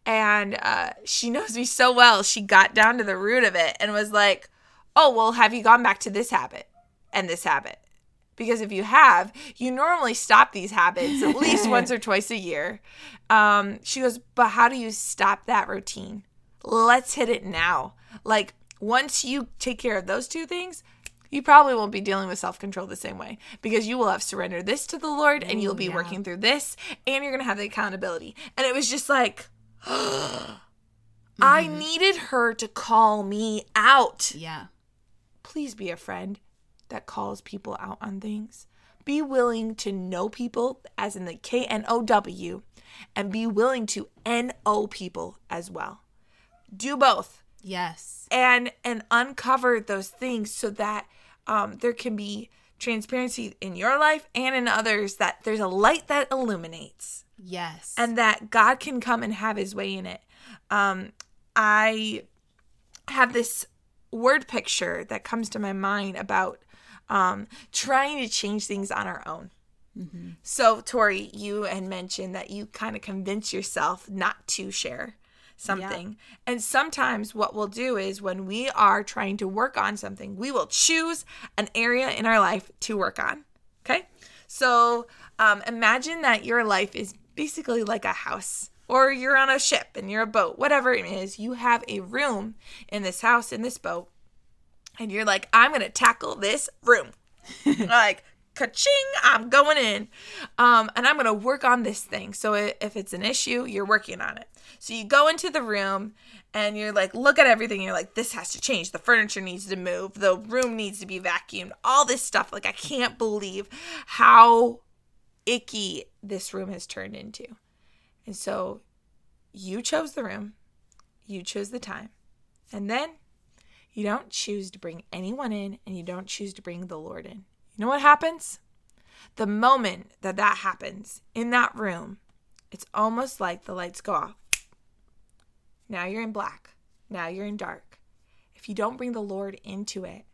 And 0.05 0.59
uh, 0.61 0.91
she 1.05 1.31
knows 1.37 1.57
me 1.57 1.65
so 1.65 1.93
well. 1.93 2.23
She 2.23 2.41
got 2.41 2.75
down 2.75 2.99
to 2.99 3.05
the 3.05 3.17
root 3.17 3.45
of 3.45 3.55
it 3.55 3.77
and 3.81 3.93
was 3.93 4.13
like, 4.13 4.49
"Oh, 4.97 5.15
well, 5.15 5.33
have 5.33 5.55
you 5.55 5.63
gone 5.63 5.83
back 5.83 6.01
to 6.01 6.11
this 6.11 6.31
habit 6.31 6.69
and 7.13 7.29
this 7.29 7.45
habit?" 7.45 7.79
Because 8.35 8.63
if 8.63 8.73
you 8.73 8.83
have, 8.83 9.31
you 9.57 9.71
normally 9.71 10.15
stop 10.15 10.53
these 10.53 10.71
habits 10.71 11.23
at 11.23 11.37
least 11.37 11.69
once 11.71 11.91
or 11.91 11.99
twice 11.99 12.31
a 12.31 12.37
year. 12.37 12.81
Um, 13.29 13.79
she 13.85 14.01
goes, 14.01 14.19
But 14.35 14.49
how 14.49 14.69
do 14.71 14.77
you 14.77 14.91
stop 14.91 15.47
that 15.47 15.69
routine? 15.69 16.25
Let's 16.65 17.15
hit 17.15 17.29
it 17.29 17.45
now. 17.45 17.95
Like, 18.25 18.55
once 18.81 19.25
you 19.25 19.49
take 19.59 19.79
care 19.79 19.97
of 19.97 20.07
those 20.07 20.29
two 20.29 20.47
things, 20.47 20.83
you 21.31 21.41
probably 21.41 21.75
won't 21.75 21.93
be 21.93 22.01
dealing 22.01 22.29
with 22.29 22.39
self 22.39 22.59
control 22.59 22.87
the 22.87 22.95
same 22.95 23.17
way 23.17 23.39
because 23.63 23.87
you 23.87 23.97
will 23.97 24.11
have 24.11 24.23
surrendered 24.23 24.67
this 24.67 24.87
to 24.89 24.99
the 24.99 25.09
Lord 25.09 25.43
and 25.43 25.63
you'll 25.63 25.75
be 25.75 25.87
yeah. 25.87 25.95
working 25.95 26.23
through 26.23 26.37
this 26.39 26.77
and 27.07 27.25
you're 27.25 27.33
going 27.33 27.41
to 27.41 27.47
have 27.47 27.57
the 27.57 27.65
accountability. 27.65 28.37
And 28.57 28.67
it 28.67 28.75
was 28.75 28.91
just 28.91 29.09
like, 29.09 29.49
mm-hmm. 29.87 30.53
I 31.41 31.67
needed 31.67 32.17
her 32.17 32.53
to 32.55 32.69
call 32.69 33.23
me 33.23 33.65
out. 33.75 34.35
Yeah. 34.35 34.67
Please 35.43 35.75
be 35.75 35.91
a 35.91 35.97
friend 35.97 36.39
that 36.91 37.07
calls 37.07 37.41
people 37.41 37.77
out 37.81 37.99
on 38.03 38.21
things. 38.21 38.67
Be 39.05 39.23
willing 39.23 39.75
to 39.77 39.91
know 39.91 40.29
people, 40.29 40.81
as 40.99 41.17
in 41.17 41.25
the 41.25 41.35
K 41.35 41.65
N 41.65 41.85
O 41.89 42.03
W, 42.03 42.63
and 43.17 43.33
be 43.33 43.47
willing 43.47 43.87
to 43.87 44.09
N 44.25 44.53
O 44.67 44.87
people 44.87 45.39
as 45.51 45.71
well 45.71 46.03
do 46.75 46.97
both. 46.97 47.43
Yes. 47.63 48.27
And 48.31 48.73
and 48.85 49.05
uncover 49.11 49.81
those 49.81 50.09
things 50.09 50.53
so 50.53 50.71
that 50.71 51.07
um, 51.47 51.79
there 51.79 51.93
can 51.93 52.17
be 52.17 52.51
transparency 52.79 53.55
in 53.61 53.77
your 53.77 53.99
life 53.99 54.29
and 54.35 54.55
in 54.55 54.67
others 54.67 55.17
that 55.17 55.39
there's 55.45 55.61
a 55.61 55.69
light 55.69 56.09
that 56.09 56.31
illuminates. 56.31 57.25
Yes. 57.39 57.95
And 57.97 58.19
that 58.19 58.51
god 58.51 58.81
can 58.81 59.01
come 59.01 59.23
and 59.23 59.35
have 59.35 59.57
his 59.57 59.75
way 59.75 59.95
in 59.95 60.07
it. 60.07 60.21
Um, 60.71 61.13
i 61.55 62.25
have 63.09 63.33
this 63.33 63.67
word 64.11 64.49
picture 64.49 65.05
that 65.05 65.25
comes 65.25 65.49
to 65.51 65.59
my 65.59 65.73
mind 65.73 66.17
about 66.17 66.59
um, 67.09 67.47
trying 67.73 68.23
to 68.23 68.29
change 68.29 68.67
things 68.67 68.91
on 68.91 69.07
our 69.07 69.23
own. 69.27 69.51
So, 70.43 70.81
Tori, 70.81 71.31
you 71.35 71.65
had 71.65 71.83
mentioned 71.85 72.35
that 72.35 72.51
you 72.51 72.67
kind 72.67 72.97
of 72.97 73.03
convince 73.03 73.53
yourself 73.53 74.09
not 74.09 74.47
to 74.49 74.71
share 74.71 75.17
something. 75.57 76.17
And 76.47 76.63
sometimes 76.63 77.35
what 77.35 77.55
we'll 77.55 77.69
do 77.69 77.97
is 77.97 78.21
when 78.23 78.47
we 78.47 78.69
are 78.71 79.03
trying 79.03 79.37
to 79.39 79.49
work 79.49 79.77
on 79.77 79.97
something, 79.97 80.37
we 80.37 80.51
will 80.51 80.67
choose 80.67 81.25
an 81.57 81.69
area 81.75 82.11
in 82.11 82.27
our 82.27 82.41
life 82.41 82.71
to 82.81 82.97
work 82.97 83.19
on. 83.19 83.45
Okay. 83.85 84.07
So, 84.47 85.07
um, 85.39 85.63
imagine 85.67 86.23
that 86.23 86.45
your 86.45 86.65
life 86.65 86.95
is 86.95 87.15
basically 87.35 87.85
like 87.85 88.05
a 88.05 88.13
house. 88.13 88.71
Or 88.89 89.11
you're 89.11 89.39
on 89.39 89.49
a 89.49 89.59
ship 89.59 89.89
and 89.95 90.11
you're 90.11 90.23
a 90.23 90.27
boat, 90.27 90.59
whatever 90.59 90.93
it 90.93 91.07
is, 91.07 91.39
you 91.39 91.55
have 91.55 91.83
a 91.89 92.01
room 92.01 92.57
in 92.89 93.03
this 93.03 93.23
house, 93.23 93.51
in 93.51 93.63
this 93.63 93.79
boat, 93.79 94.11
and 94.99 95.11
you're 95.11 95.25
like, 95.25 95.49
I'm 95.53 95.73
gonna 95.73 95.89
tackle 95.89 96.35
this 96.35 96.69
room. 96.83 97.13
like, 97.67 98.23
ka-ching, 98.55 98.93
I'm 99.23 99.49
going 99.49 99.79
in. 99.79 100.09
Um, 100.59 100.91
and 100.95 101.07
I'm 101.07 101.17
gonna 101.17 101.33
work 101.33 101.65
on 101.65 101.85
this 101.85 102.05
thing. 102.05 102.35
So 102.35 102.55
if 102.55 102.97
it's 102.97 103.13
an 103.13 103.23
issue, 103.23 103.65
you're 103.65 103.87
working 103.87 104.21
on 104.21 104.37
it. 104.37 104.49
So 104.83 104.95
you 104.95 105.05
go 105.05 105.29
into 105.29 105.49
the 105.49 105.63
room 105.63 106.15
and 106.53 106.77
you're 106.77 106.91
like, 106.91 107.15
look 107.15 107.39
at 107.39 107.47
everything. 107.47 107.81
You're 107.81 107.93
like, 107.93 108.15
this 108.15 108.33
has 108.33 108.51
to 108.51 108.61
change. 108.61 108.91
The 108.91 108.99
furniture 108.99 109.41
needs 109.41 109.67
to 109.67 109.77
move. 109.77 110.15
The 110.15 110.37
room 110.37 110.75
needs 110.75 110.99
to 110.99 111.07
be 111.07 111.21
vacuumed. 111.21 111.71
All 111.85 112.05
this 112.05 112.21
stuff. 112.21 112.53
Like, 112.53 112.67
I 112.67 112.73
can't 112.73 113.17
believe 113.17 113.69
how 114.07 114.81
icky 115.47 116.07
this 116.21 116.53
room 116.53 116.73
has 116.73 116.89
turned 116.89 117.15
into. 117.15 117.45
And 118.27 118.35
so 118.35 118.81
you 119.53 119.83
chose 119.83 120.15
the 120.15 120.25
room, 120.25 120.55
you 121.29 121.45
chose 121.45 121.71
the 121.71 121.79
time, 121.79 122.09
and 122.73 122.91
then 122.91 123.11
you 123.93 124.03
don't 124.03 124.31
choose 124.31 124.69
to 124.73 124.81
bring 124.81 125.05
anyone 125.13 125.53
in 125.53 125.79
and 125.87 125.97
you 125.97 126.03
don't 126.03 126.27
choose 126.27 126.53
to 126.55 126.63
bring 126.63 126.89
the 126.89 126.99
Lord 126.99 127.25
in. 127.25 127.45
You 127.77 127.85
know 127.85 127.89
what 127.89 128.01
happens? 128.01 128.59
The 129.37 129.47
moment 129.47 130.11
that 130.23 130.35
that 130.39 130.57
happens 130.57 131.23
in 131.37 131.51
that 131.51 131.73
room, 131.77 132.19
it's 132.73 132.87
almost 132.93 133.41
like 133.41 133.65
the 133.65 133.75
lights 133.75 134.01
go 134.01 134.15
off. 134.15 134.42
Now 135.93 136.07
you're 136.07 136.23
in 136.23 136.33
black. 136.33 136.75
Now 137.11 137.29
you're 137.29 137.45
in 137.45 137.59
dark. 137.59 138.01
If 138.57 138.67
you 138.67 138.75
don't 138.75 138.97
bring 138.97 139.13
the 139.13 139.21
Lord 139.21 139.61
into 139.63 140.05
it, 140.05 140.25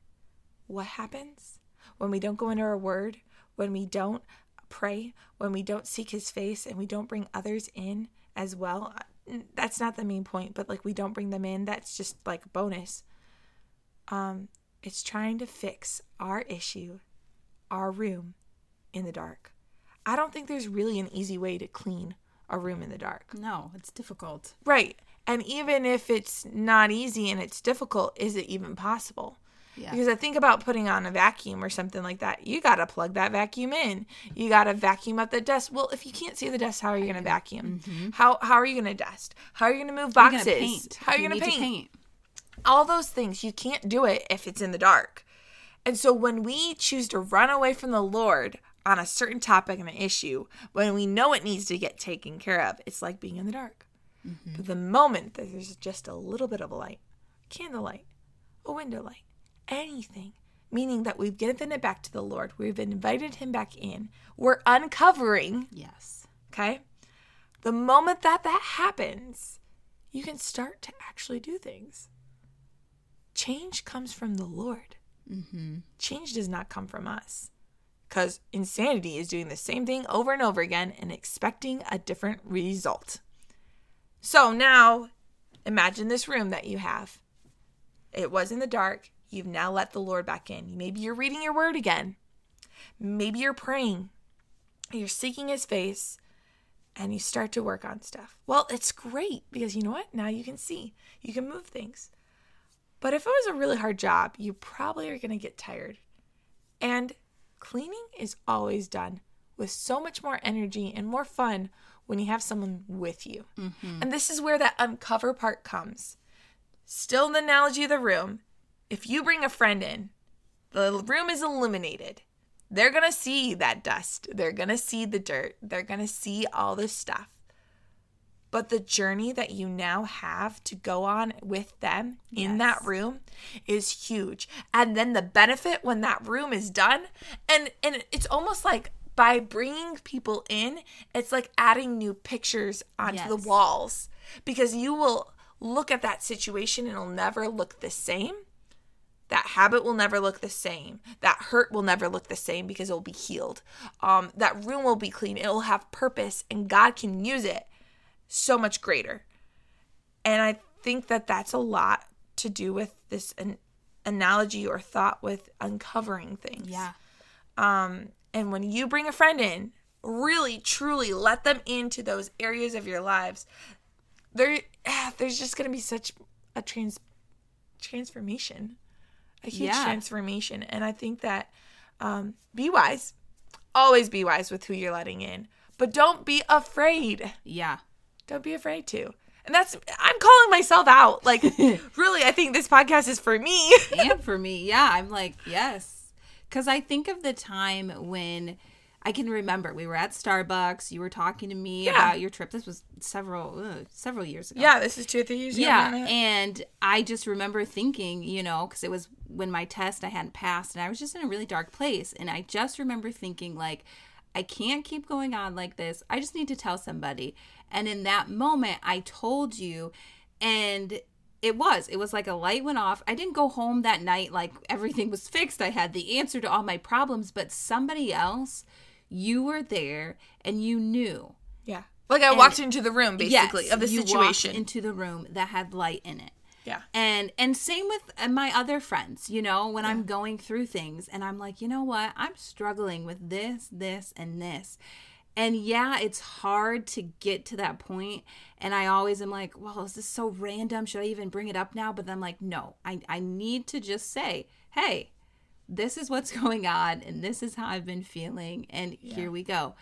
what 0.68 0.86
happens? 0.86 1.58
When 1.98 2.12
we 2.12 2.20
don't 2.20 2.38
go 2.38 2.50
into 2.50 2.62
our 2.62 2.78
word, 2.78 3.16
when 3.56 3.72
we 3.72 3.84
don't 3.84 4.22
pray, 4.68 5.14
when 5.38 5.50
we 5.50 5.64
don't 5.64 5.86
seek 5.86 6.10
his 6.10 6.30
face 6.30 6.64
and 6.64 6.76
we 6.76 6.86
don't 6.86 7.08
bring 7.08 7.26
others 7.34 7.68
in 7.74 8.06
as 8.36 8.54
well, 8.54 8.94
that's 9.56 9.80
not 9.80 9.96
the 9.96 10.04
main 10.04 10.22
point, 10.22 10.54
but 10.54 10.68
like 10.68 10.84
we 10.84 10.94
don't 10.94 11.12
bring 11.12 11.30
them 11.30 11.44
in, 11.44 11.64
that's 11.64 11.96
just 11.96 12.16
like 12.24 12.44
a 12.44 12.50
bonus. 12.50 13.02
Um, 14.08 14.48
it's 14.84 15.02
trying 15.02 15.38
to 15.38 15.46
fix 15.46 16.00
our 16.20 16.42
issue, 16.42 17.00
our 17.68 17.90
room 17.90 18.34
in 18.92 19.04
the 19.04 19.12
dark. 19.12 19.52
I 20.06 20.14
don't 20.14 20.32
think 20.32 20.46
there's 20.46 20.68
really 20.68 21.00
an 21.00 21.12
easy 21.12 21.36
way 21.36 21.58
to 21.58 21.66
clean 21.66 22.14
a 22.48 22.58
room 22.58 22.80
in 22.80 22.90
the 22.90 22.96
dark. 22.98 23.34
No, 23.34 23.72
it's 23.74 23.90
difficult. 23.90 24.54
Right. 24.64 24.96
And 25.28 25.44
even 25.47 25.87
if 25.87 26.11
it's 26.11 26.44
not 26.52 26.90
easy 26.90 27.30
and 27.30 27.40
it's 27.40 27.61
difficult, 27.61 28.16
is 28.18 28.35
it 28.35 28.47
even 28.47 28.75
possible? 28.75 29.38
Yeah. 29.76 29.92
Because 29.92 30.08
I 30.08 30.16
think 30.16 30.35
about 30.37 30.64
putting 30.64 30.88
on 30.88 31.06
a 31.06 31.11
vacuum 31.12 31.62
or 31.62 31.70
something 31.70 32.02
like 32.02 32.18
that. 32.18 32.44
You 32.47 32.61
got 32.61 32.76
to 32.76 32.87
plug 32.87 33.14
that 33.14 33.30
vacuum 33.30 33.73
in. 33.73 34.06
You 34.35 34.49
got 34.49 34.64
to 34.64 34.75
vacuum 34.75 35.20
up 35.20 35.30
the 35.30 35.40
dust. 35.40 35.70
Well, 35.73 35.88
if 35.92 36.04
you 36.04 36.11
can't 36.12 36.37
see 36.37 36.49
the 36.49 36.58
dust, 36.58 36.80
how 36.80 36.88
are 36.88 36.99
you 36.99 37.04
going 37.04 37.14
to 37.16 37.23
vacuum? 37.23 37.80
How 38.14 38.38
how 38.42 38.54
are 38.54 38.66
you 38.66 38.75
going 38.75 38.97
to 38.97 39.04
dust? 39.04 39.37
How 39.52 39.66
are 39.66 39.70
you 39.73 39.85
going 39.85 39.94
to 39.94 40.02
move 40.02 40.14
Mm-hmm. 40.14 40.18
You're 40.18 40.32
boxes? 40.32 40.54
gonna 40.54 40.66
paint. 40.66 40.94
How 41.02 41.12
are 41.12 41.16
you, 41.16 41.23
You 41.23 41.28
going 41.28 41.40
to 41.40 41.47
need 41.47 41.58
paint? 41.58 41.90
All 42.64 42.85
those 42.85 43.08
things. 43.08 43.44
You 43.44 43.52
can't 43.52 43.88
do 43.88 44.04
it 44.04 44.26
if 44.28 44.49
it's 44.49 44.61
in 44.61 44.73
the 44.73 44.78
dark. 44.78 45.25
And 45.87 45.97
so 45.97 46.12
when 46.12 46.42
we 46.42 46.75
choose 46.75 47.06
to 47.08 47.20
run 47.20 47.50
away 47.50 47.73
from 47.73 47.92
the 47.92 48.02
Lord 48.02 48.58
on 48.85 48.99
a 48.99 49.06
certain 49.06 49.38
topic 49.38 49.78
and 49.78 49.88
an 49.88 49.94
issue, 49.94 50.47
when 50.73 50.92
we 50.94 51.06
know 51.06 51.32
it 51.35 51.44
needs 51.44 51.66
to 51.66 51.78
get 51.78 51.99
taken 51.99 52.38
care 52.40 52.61
of, 52.66 52.80
it's 52.85 53.00
like 53.02 53.20
being 53.20 53.37
in 53.37 53.47
the 53.47 53.52
dark. 53.52 53.87
Mm-hmm. 54.26 54.56
But 54.56 54.66
the 54.66 54.75
moment 54.76 55.34
that 55.34 55.50
there's 55.52 55.76
just 55.76 56.08
a 56.08 56.14
little 56.14 56.48
bit 56.48 56.60
of 56.60 56.70
a 56.70 56.76
light, 56.76 57.00
candlelight, 57.48 58.04
a 58.64 58.72
window 58.72 59.02
light, 59.02 59.22
anything, 59.68 60.32
meaning 60.70 61.04
that 61.04 61.18
we've 61.18 61.37
given 61.37 61.72
it 61.72 61.80
back 61.80 62.02
to 62.02 62.12
the 62.12 62.22
Lord, 62.22 62.52
we've 62.58 62.78
invited 62.78 63.37
Him 63.37 63.52
back 63.52 63.76
in, 63.76 64.10
we're 64.37 64.60
uncovering, 64.66 65.66
Yes. 65.70 66.26
okay? 66.52 66.80
The 67.62 67.72
moment 67.72 68.22
that 68.22 68.44
that 68.44 68.60
happens, 68.62 69.60
you 70.12 70.22
can 70.22 70.38
start 70.38 70.82
to 70.82 70.92
actually 71.08 71.40
do 71.40 71.58
things. 71.58 72.08
Change 73.34 73.84
comes 73.84 74.12
from 74.12 74.34
the 74.34 74.44
Lord. 74.44 74.96
Mm-hmm. 75.30 75.78
Change 75.98 76.34
does 76.34 76.48
not 76.48 76.68
come 76.68 76.87
from 76.87 77.06
us. 77.06 77.50
Because 78.08 78.40
insanity 78.52 79.18
is 79.18 79.28
doing 79.28 79.48
the 79.48 79.56
same 79.56 79.84
thing 79.84 80.06
over 80.08 80.32
and 80.32 80.40
over 80.40 80.60
again 80.60 80.94
and 80.98 81.12
expecting 81.12 81.82
a 81.90 81.98
different 81.98 82.40
result. 82.42 83.20
So 84.20 84.52
now, 84.52 85.10
imagine 85.64 86.08
this 86.08 86.28
room 86.28 86.50
that 86.50 86.66
you 86.66 86.78
have. 86.78 87.18
It 88.12 88.30
was 88.30 88.50
in 88.50 88.58
the 88.58 88.66
dark. 88.66 89.10
You've 89.30 89.46
now 89.46 89.70
let 89.70 89.92
the 89.92 90.00
Lord 90.00 90.26
back 90.26 90.50
in. 90.50 90.76
Maybe 90.76 91.00
you're 91.00 91.14
reading 91.14 91.42
your 91.42 91.54
word 91.54 91.76
again. 91.76 92.16
Maybe 92.98 93.38
you're 93.38 93.54
praying. 93.54 94.10
You're 94.92 95.08
seeking 95.08 95.48
his 95.48 95.64
face 95.64 96.18
and 96.96 97.12
you 97.12 97.18
start 97.18 97.52
to 97.52 97.62
work 97.62 97.84
on 97.84 98.02
stuff. 98.02 98.37
Well, 98.46 98.66
it's 98.70 98.90
great 98.90 99.44
because 99.52 99.76
you 99.76 99.82
know 99.82 99.92
what? 99.92 100.12
Now 100.12 100.28
you 100.28 100.42
can 100.42 100.56
see, 100.56 100.94
you 101.22 101.32
can 101.32 101.48
move 101.48 101.66
things. 101.66 102.10
But 103.00 103.14
if 103.14 103.26
it 103.26 103.30
was 103.30 103.46
a 103.46 103.58
really 103.58 103.76
hard 103.76 103.98
job, 103.98 104.34
you 104.38 104.52
probably 104.52 105.08
are 105.10 105.18
going 105.18 105.30
to 105.30 105.37
get 105.37 105.56
tired. 105.56 105.98
And 106.80 107.12
cleaning 107.60 108.06
is 108.18 108.37
always 108.48 108.88
done 108.88 109.20
with 109.56 109.70
so 109.70 110.00
much 110.00 110.22
more 110.22 110.40
energy 110.42 110.92
and 110.94 111.06
more 111.06 111.25
fun 111.25 111.70
when 112.08 112.18
you 112.18 112.26
have 112.26 112.42
someone 112.42 112.82
with 112.88 113.24
you. 113.24 113.44
Mm-hmm. 113.56 114.02
And 114.02 114.12
this 114.12 114.28
is 114.28 114.40
where 114.40 114.58
that 114.58 114.74
uncover 114.80 115.32
part 115.32 115.62
comes. 115.62 116.16
Still, 116.84 117.26
in 117.26 117.32
the 117.32 117.38
analogy 117.38 117.84
of 117.84 117.90
the 117.90 118.00
room 118.00 118.40
if 118.90 119.08
you 119.08 119.22
bring 119.22 119.44
a 119.44 119.48
friend 119.48 119.82
in, 119.82 120.10
the 120.72 121.02
room 121.06 121.28
is 121.28 121.42
illuminated. 121.42 122.22
They're 122.70 122.90
going 122.90 123.04
to 123.04 123.12
see 123.12 123.54
that 123.54 123.82
dust. 123.82 124.28
They're 124.32 124.52
going 124.52 124.68
to 124.68 124.78
see 124.78 125.04
the 125.04 125.18
dirt. 125.18 125.56
They're 125.62 125.82
going 125.82 126.00
to 126.00 126.08
see 126.08 126.46
all 126.52 126.76
this 126.76 126.92
stuff. 126.92 127.28
But 128.50 128.70
the 128.70 128.80
journey 128.80 129.32
that 129.32 129.50
you 129.50 129.68
now 129.68 130.04
have 130.04 130.64
to 130.64 130.74
go 130.74 131.04
on 131.04 131.34
with 131.42 131.78
them 131.80 132.18
in 132.34 132.56
that 132.58 132.82
room 132.82 133.20
is 133.66 134.08
huge. 134.08 134.48
And 134.72 134.96
then 134.96 135.12
the 135.12 135.20
benefit 135.20 135.80
when 135.82 136.00
that 136.00 136.26
room 136.26 136.54
is 136.54 136.70
done, 136.70 137.04
and 137.46 137.70
and 137.82 138.04
it's 138.10 138.26
almost 138.30 138.64
like 138.64 138.90
by 139.18 139.40
bringing 139.40 139.96
people 140.04 140.46
in, 140.48 140.78
it's 141.12 141.32
like 141.32 141.50
adding 141.58 141.98
new 141.98 142.14
pictures 142.14 142.84
onto 143.00 143.26
the 143.26 143.34
walls 143.34 144.08
because 144.44 144.76
you 144.76 144.94
will 144.94 145.32
look 145.58 145.90
at 145.90 146.02
that 146.02 146.22
situation 146.22 146.87
and 146.87 146.92
it'll 146.94 147.08
never 147.08 147.48
look 147.48 147.80
the 147.80 147.90
same. 147.90 148.37
That 149.26 149.44
habit 149.44 149.82
will 149.82 149.94
never 149.94 150.20
look 150.20 150.40
the 150.40 150.48
same. 150.48 151.00
That 151.20 151.48
hurt 151.50 151.72
will 151.72 151.82
never 151.82 152.08
look 152.08 152.28
the 152.28 152.37
same 152.37 152.68
because 152.68 152.90
it 152.90 152.92
will 152.92 153.00
be 153.00 153.10
healed. 153.10 153.60
Um, 154.02 154.30
that 154.37 154.64
room 154.64 154.84
will 154.84 154.94
be 154.94 155.10
clean. 155.10 155.37
It 155.37 155.48
will 155.48 155.62
have 155.62 155.90
purpose, 155.90 156.44
and 156.48 156.68
God 156.68 156.94
can 156.94 157.25
use 157.25 157.44
it 157.44 157.66
so 158.28 158.56
much 158.56 158.80
greater. 158.80 159.25
And 160.25 160.40
I 160.40 160.60
think 160.80 161.08
that 161.08 161.26
that's 161.26 161.52
a 161.52 161.58
lot 161.58 162.04
to 162.37 162.48
do 162.48 162.72
with 162.72 162.94
this 163.08 163.34
an 163.37 163.58
analogy 164.06 164.64
or 164.64 164.78
thought 164.78 165.25
with 165.25 165.48
uncovering 165.60 166.37
things. 166.37 166.68
Yeah. 166.68 166.92
Um, 167.56 168.10
and 168.38 168.52
when 168.52 168.62
you 168.62 168.87
bring 168.87 169.07
a 169.09 169.12
friend 169.12 169.40
in, 169.40 169.73
really 170.02 170.59
truly 170.59 171.12
let 171.12 171.45
them 171.45 171.61
into 171.66 172.02
those 172.02 172.30
areas 172.38 172.75
of 172.75 172.87
your 172.87 173.00
lives. 173.00 173.47
There, 174.35 174.61
ah, 174.87 175.12
there's 175.18 175.38
just 175.38 175.57
gonna 175.57 175.71
be 175.71 175.80
such 175.80 176.12
a 176.54 176.62
trans 176.62 176.99
transformation, 177.80 178.76
a 179.45 179.50
huge 179.50 179.71
Yeah. 179.71 179.85
transformation. 179.85 180.62
And 180.62 180.85
I 180.85 180.92
think 180.92 181.21
that 181.21 181.50
um, 182.00 182.35
be 182.54 182.71
wise, 182.71 183.14
always 183.75 184.09
be 184.09 184.23
wise 184.25 184.50
with 184.50 184.64
who 184.64 184.75
you're 184.75 184.92
letting 184.92 185.21
in, 185.21 185.49
but 185.78 185.92
don't 185.92 186.25
be 186.25 186.42
afraid. 186.49 187.33
Yeah. 187.45 187.78
Don't 188.26 188.42
be 188.42 188.54
afraid 188.54 188.87
to. 188.88 189.12
And 189.47 189.54
that's 189.54 189.75
I'm 189.99 190.18
calling 190.21 190.50
myself 190.50 190.87
out. 190.87 191.25
Like, 191.25 191.42
really, 191.97 192.23
I 192.23 192.33
think 192.33 192.52
this 192.54 192.68
podcast 192.68 193.09
is 193.09 193.18
for 193.18 193.38
me. 193.38 193.73
and 193.99 194.23
for 194.23 194.38
me, 194.38 194.64
yeah, 194.66 194.90
I'm 194.92 195.09
like, 195.09 195.35
yes. 195.47 195.98
Because 196.49 196.69
I 196.69 196.81
think 196.81 197.09
of 197.09 197.23
the 197.23 197.33
time 197.33 197.90
when 198.09 198.57
I 199.02 199.12
can 199.12 199.31
remember 199.31 199.73
we 199.73 199.87
were 199.87 199.95
at 199.95 200.11
Starbucks. 200.11 200.90
You 200.90 201.00
were 201.00 201.09
talking 201.11 201.49
to 201.50 201.55
me 201.55 201.85
Yeah. 201.87 201.93
about 201.93 202.21
your 202.21 202.31
trip. 202.31 202.50
This 202.50 202.67
was 202.67 202.83
several 203.00 203.59
uh, 203.64 203.85
several 203.90 204.25
years 204.25 204.50
ago. 204.50 204.61
yeah, 204.61 204.81
this 204.81 204.99
is 204.99 205.07
two 205.07 205.21
or 205.21 205.23
three 205.25 205.37
years 205.38 205.57
ago. 205.57 205.67
Yeah, 205.67 206.07
and 206.09 206.64
I 206.83 207.02
just 207.02 207.26
remember 207.26 207.64
thinking, 207.64 208.23
you 208.23 208.43
know, 208.43 208.67
because 208.67 208.83
it 208.83 208.90
was 208.90 209.09
when 209.28 209.50
my 209.50 209.64
test 209.64 210.02
I 210.05 210.09
hadn't 210.09 210.33
passed, 210.35 210.75
and 210.75 210.83
I 210.83 210.88
was 210.88 210.99
just 210.99 211.14
in 211.14 211.23
a 211.23 211.28
really 211.28 211.47
dark 211.47 211.71
place, 211.71 212.12
and 212.14 212.28
I 212.28 212.43
just 212.49 212.78
remember 212.78 213.11
thinking 213.12 213.55
like, 213.55 213.85
I 214.35 214.43
can't 214.43 214.85
keep 214.85 215.09
going 215.09 215.33
on 215.35 215.55
like 215.55 215.76
this. 215.76 216.02
I 216.11 216.19
just 216.19 216.35
need 216.35 216.49
to 216.49 216.57
tell 216.57 216.76
somebody. 216.78 217.35
And 217.71 217.87
in 217.87 218.02
that 218.05 218.28
moment, 218.28 218.78
I 218.83 219.00
told 219.00 219.59
you, 219.59 219.93
and 220.40 221.00
it 221.42 221.57
was. 221.57 221.88
It 221.88 221.97
was 221.97 222.12
like 222.12 222.26
a 222.26 222.35
light 222.35 222.64
went 222.64 222.78
off. 222.78 223.02
I 223.07 223.14
didn't 223.14 223.35
go 223.35 223.49
home 223.49 223.83
that 223.83 224.02
night 224.02 224.33
like 224.33 224.52
everything 224.68 225.11
was 225.11 225.28
fixed. 225.28 225.62
I 225.62 225.71
had 225.71 225.92
the 225.92 226.18
answer 226.18 226.40
to 226.40 226.50
all 226.50 226.62
my 226.62 226.76
problems, 226.78 227.30
but 227.33 227.52
somebody 227.52 228.12
else, 228.12 228.64
you 229.09 229.42
were 229.45 229.62
there 229.62 230.16
and 230.45 230.62
you 230.62 230.78
knew. 230.80 231.35
Yeah. 231.64 231.83
Like 232.09 232.23
I 232.23 232.28
And- 232.30 232.38
walked 232.38 232.59
into 232.59 232.80
the 232.80 232.90
room 232.90 233.16
basically 233.16 233.64
Yes, 233.66 233.73
of 233.75 233.80
the 233.80 233.88
you 233.88 233.99
walked 234.00 234.09
situation. 234.09 234.57
into 234.57 234.80
the 234.80 234.92
room 234.92 235.26
that 235.30 235.49
had 235.49 235.73
light 235.75 236.00
in 236.04 236.21
it. 236.21 236.30
yeah. 236.64 236.83
And 236.92 237.30
and 237.38 237.57
same 237.57 237.87
with 237.88 238.02
my 238.30 238.50
other 238.54 238.80
friends, 238.80 239.30
you 239.30 239.40
know, 239.42 239.68
when 239.68 239.85
I'm 239.85 240.04
going 240.04 240.38
through 240.38 240.66
things 240.66 241.09
and 241.09 241.23
I'm 241.25 241.38
like, 241.38 241.61
you 241.61 241.68
know 241.68 241.83
what? 241.85 242.12
I'm 242.16 242.37
struggling 242.37 243.04
with 243.04 243.30
this, 243.30 243.68
this 243.71 244.12
and 244.16 244.40
this. 244.42 244.76
And 245.37 245.56
yeah, 245.56 246.00
it's 246.00 246.20
hard 246.20 246.87
to 246.88 247.02
get 247.02 247.44
to 247.47 247.56
that 247.58 247.78
point. 247.78 248.25
and 248.58 248.75
I 248.75 248.87
always 248.87 249.23
am 249.23 249.30
like, 249.30 249.56
well, 249.56 249.85
is 249.85 249.92
this 249.94 250.06
so 250.06 250.28
random? 250.30 250.85
Should 250.85 251.02
I 251.02 251.04
even 251.04 251.28
bring 251.28 251.47
it 251.49 251.56
up 251.56 251.75
now? 251.75 251.92
But 251.92 252.08
I'm 252.11 252.20
like, 252.20 252.42
no. 252.42 252.75
I 252.85 253.00
I 253.08 253.20
need 253.20 253.66
to 253.68 253.80
just 253.80 254.11
say, 254.12 254.49
"Hey, 254.70 255.12
this 255.68 255.97
is 255.97 256.11
what's 256.11 256.32
going 256.42 256.66
on 256.66 257.02
and 257.02 257.23
this 257.23 257.42
is 257.42 257.54
how 257.54 257.66
I've 257.68 257.87
been 257.87 258.02
feeling 258.02 258.66
and 258.70 258.97
here 259.00 259.30
we 259.30 259.42
go." 259.44 259.75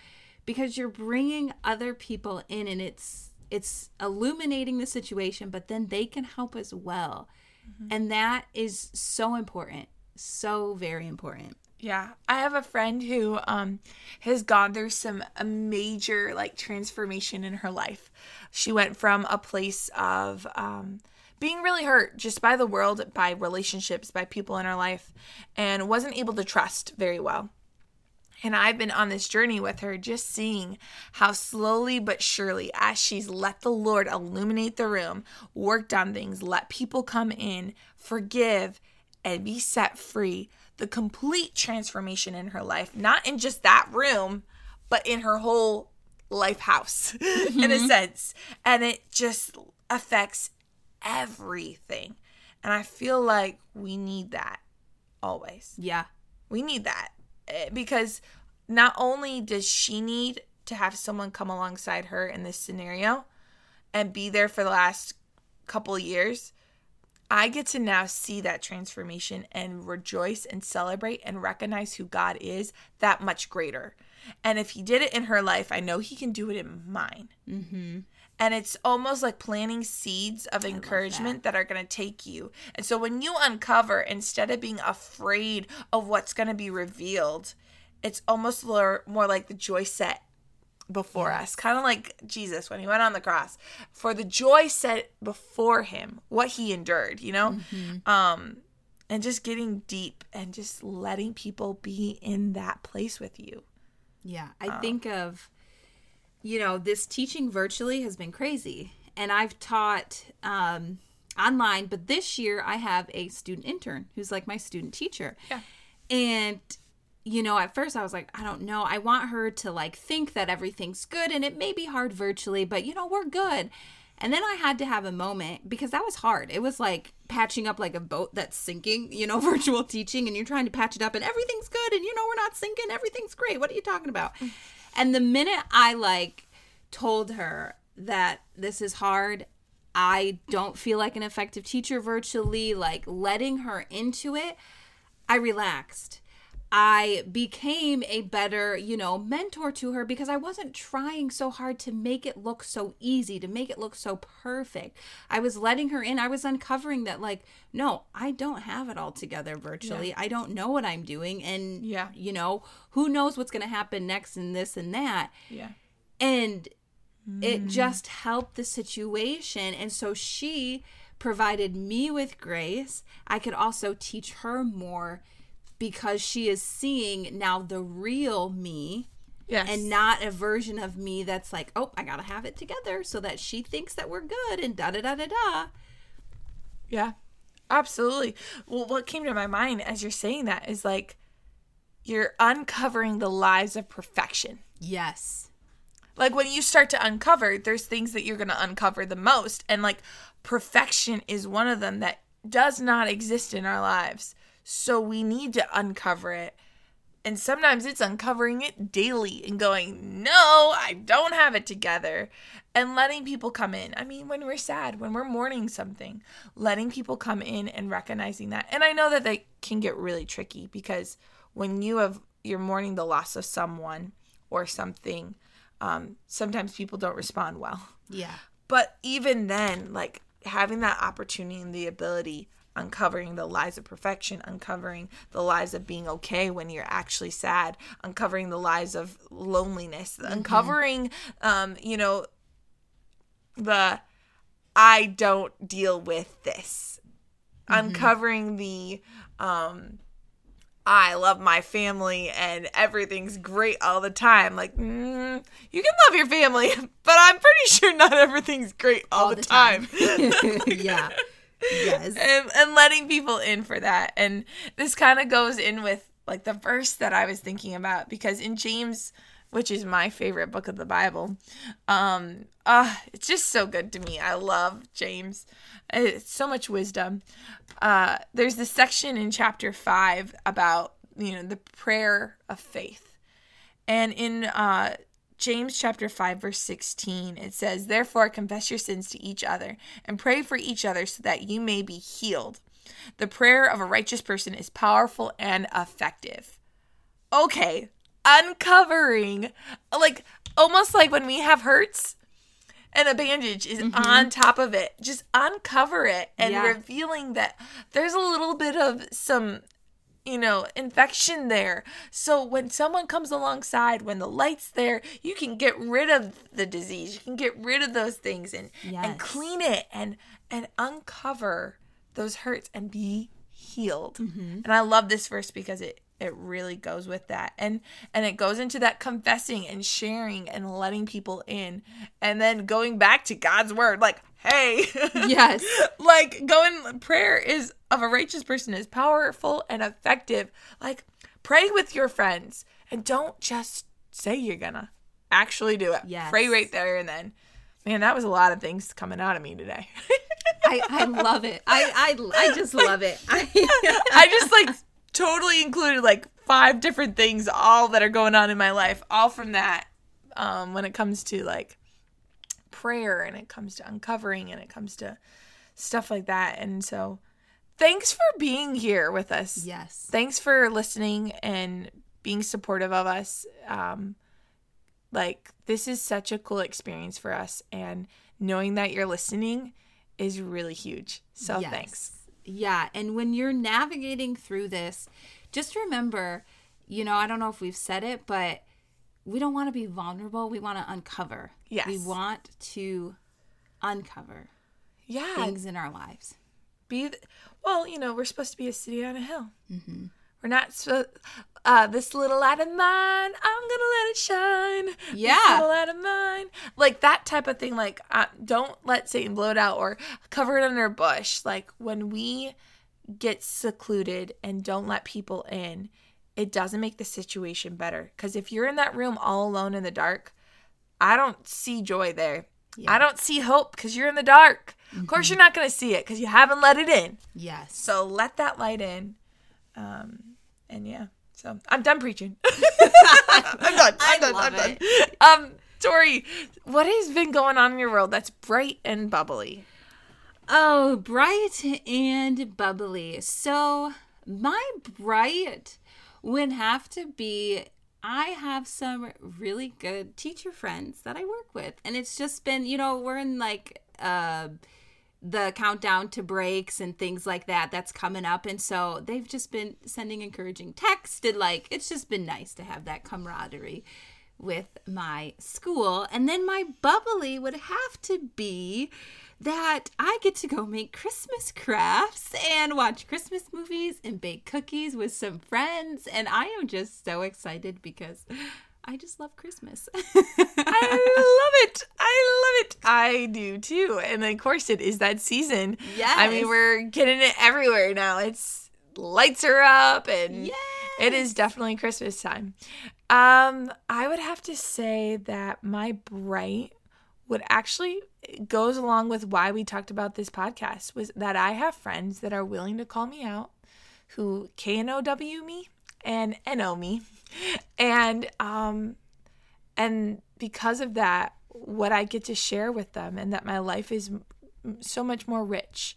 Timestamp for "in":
2.49-2.69, 17.45-17.55, 24.59-24.67, 37.31-37.75, 42.35-42.49, 43.27-43.39, 45.07-45.21, 47.21-47.71, 62.27-62.43, 75.13-75.25, 76.57-76.83, 102.21-102.55, 156.03-156.19, 203.55-203.67, 213.75-213.95, 217.43-217.69, 263.39-263.63, 265.59-265.83, 268.41-268.57, 279.17-279.31, 284.13-284.45, 331.47-331.83, 358.51-358.59, 395.67-395.77, 415.51-415.89, 418.69-418.77, 419.75-419.83, 424.09-424.15, 426.89-427.19, 428.81-429.17, 437.73-437.79, 453.19-453.39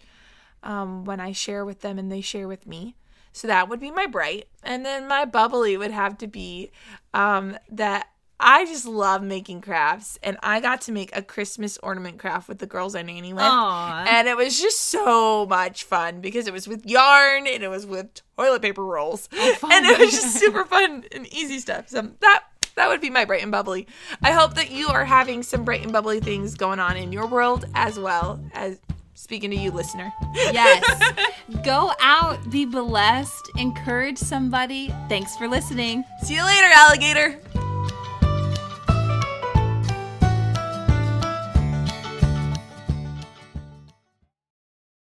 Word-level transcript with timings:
um, 0.63 1.05
when 1.05 1.19
I 1.19 1.31
share 1.31 1.65
with 1.65 1.81
them 1.81 1.97
and 1.97 2.11
they 2.11 2.21
share 2.21 2.47
with 2.47 2.67
me. 2.67 2.95
So 3.31 3.47
that 3.47 3.69
would 3.69 3.79
be 3.79 3.91
my 3.91 4.05
bright. 4.05 4.47
And 4.63 4.85
then 4.85 5.07
my 5.07 5.25
bubbly 5.25 5.77
would 5.77 5.91
have 5.91 6.17
to 6.19 6.27
be 6.27 6.71
um, 7.13 7.57
that 7.69 8.09
I 8.39 8.65
just 8.65 8.86
love 8.86 9.21
making 9.21 9.62
crafts. 9.62 10.17
And 10.23 10.38
I 10.41 10.60
got 10.60 10.82
to 10.82 10.91
make 10.91 11.15
a 11.15 11.21
Christmas 11.21 11.78
ornament 11.84 12.19
craft 12.19 12.47
with 12.47 12.60
the 12.60 12.65
girls 12.67 12.95
I 12.95 13.02
nanny 13.02 13.34
with. 13.34 13.43
Aw. 13.43 14.06
And 14.08 14.28
it 14.28 14.38
was 14.38 14.60
just 14.60 14.80
so 14.80 15.45
much 15.45 15.84
fun 15.84 16.21
because 16.21 16.47
it 16.47 16.54
was 16.54 16.67
with 16.67 16.86
yarn 16.86 17.47
and 17.47 17.63
it 17.63 17.67
was 17.69 17.86
with 17.86 18.21
toilet 18.38 18.62
paper 18.62 18.86
rolls. 18.86 19.28
Oh, 19.34 19.54
fun. 19.56 19.71
and 19.73 19.86
it 19.86 19.99
was 19.99 20.12
just 20.12 20.36
super 20.39 20.63
fun 20.65 21.04
and 21.12 21.28
easy 21.34 21.60
stuff. 21.60 21.89
So 21.89 22.02
that 22.21 22.43
that 22.75 22.88
would 22.88 23.02
be 23.02 23.10
my 23.10 23.25
bright 23.25 23.43
and 23.43 23.52
bubbly. 23.52 23.88
I 24.23 24.32
hope 24.32 24.54
that 24.56 24.71
you 24.71 24.88
are 24.88 25.04
having 25.04 25.43
some 25.43 25.65
bright 25.65 25.84
and 25.84 25.91
bubbly 25.91 26.21
things 26.21 26.56
going 26.56 26.80
on 26.80 26.95
in 26.95 27.12
your 27.12 27.28
world 27.28 27.65
as 27.75 27.99
well 27.99 28.39
as 28.54 28.80
speaking 29.15 29.49
to 29.52 29.58
you, 29.58 29.69
listener. 29.71 30.13
yes. 30.34 31.12
Go 31.65 31.91
out, 31.99 32.49
be 32.49 32.63
blessed, 32.63 33.52
encourage 33.58 34.17
somebody. 34.17 34.93
Thanks 35.10 35.36
for 35.36 35.45
listening. 35.49 36.06
See 36.23 36.36
you 36.36 36.45
later, 36.45 36.67
alligator. 36.71 37.38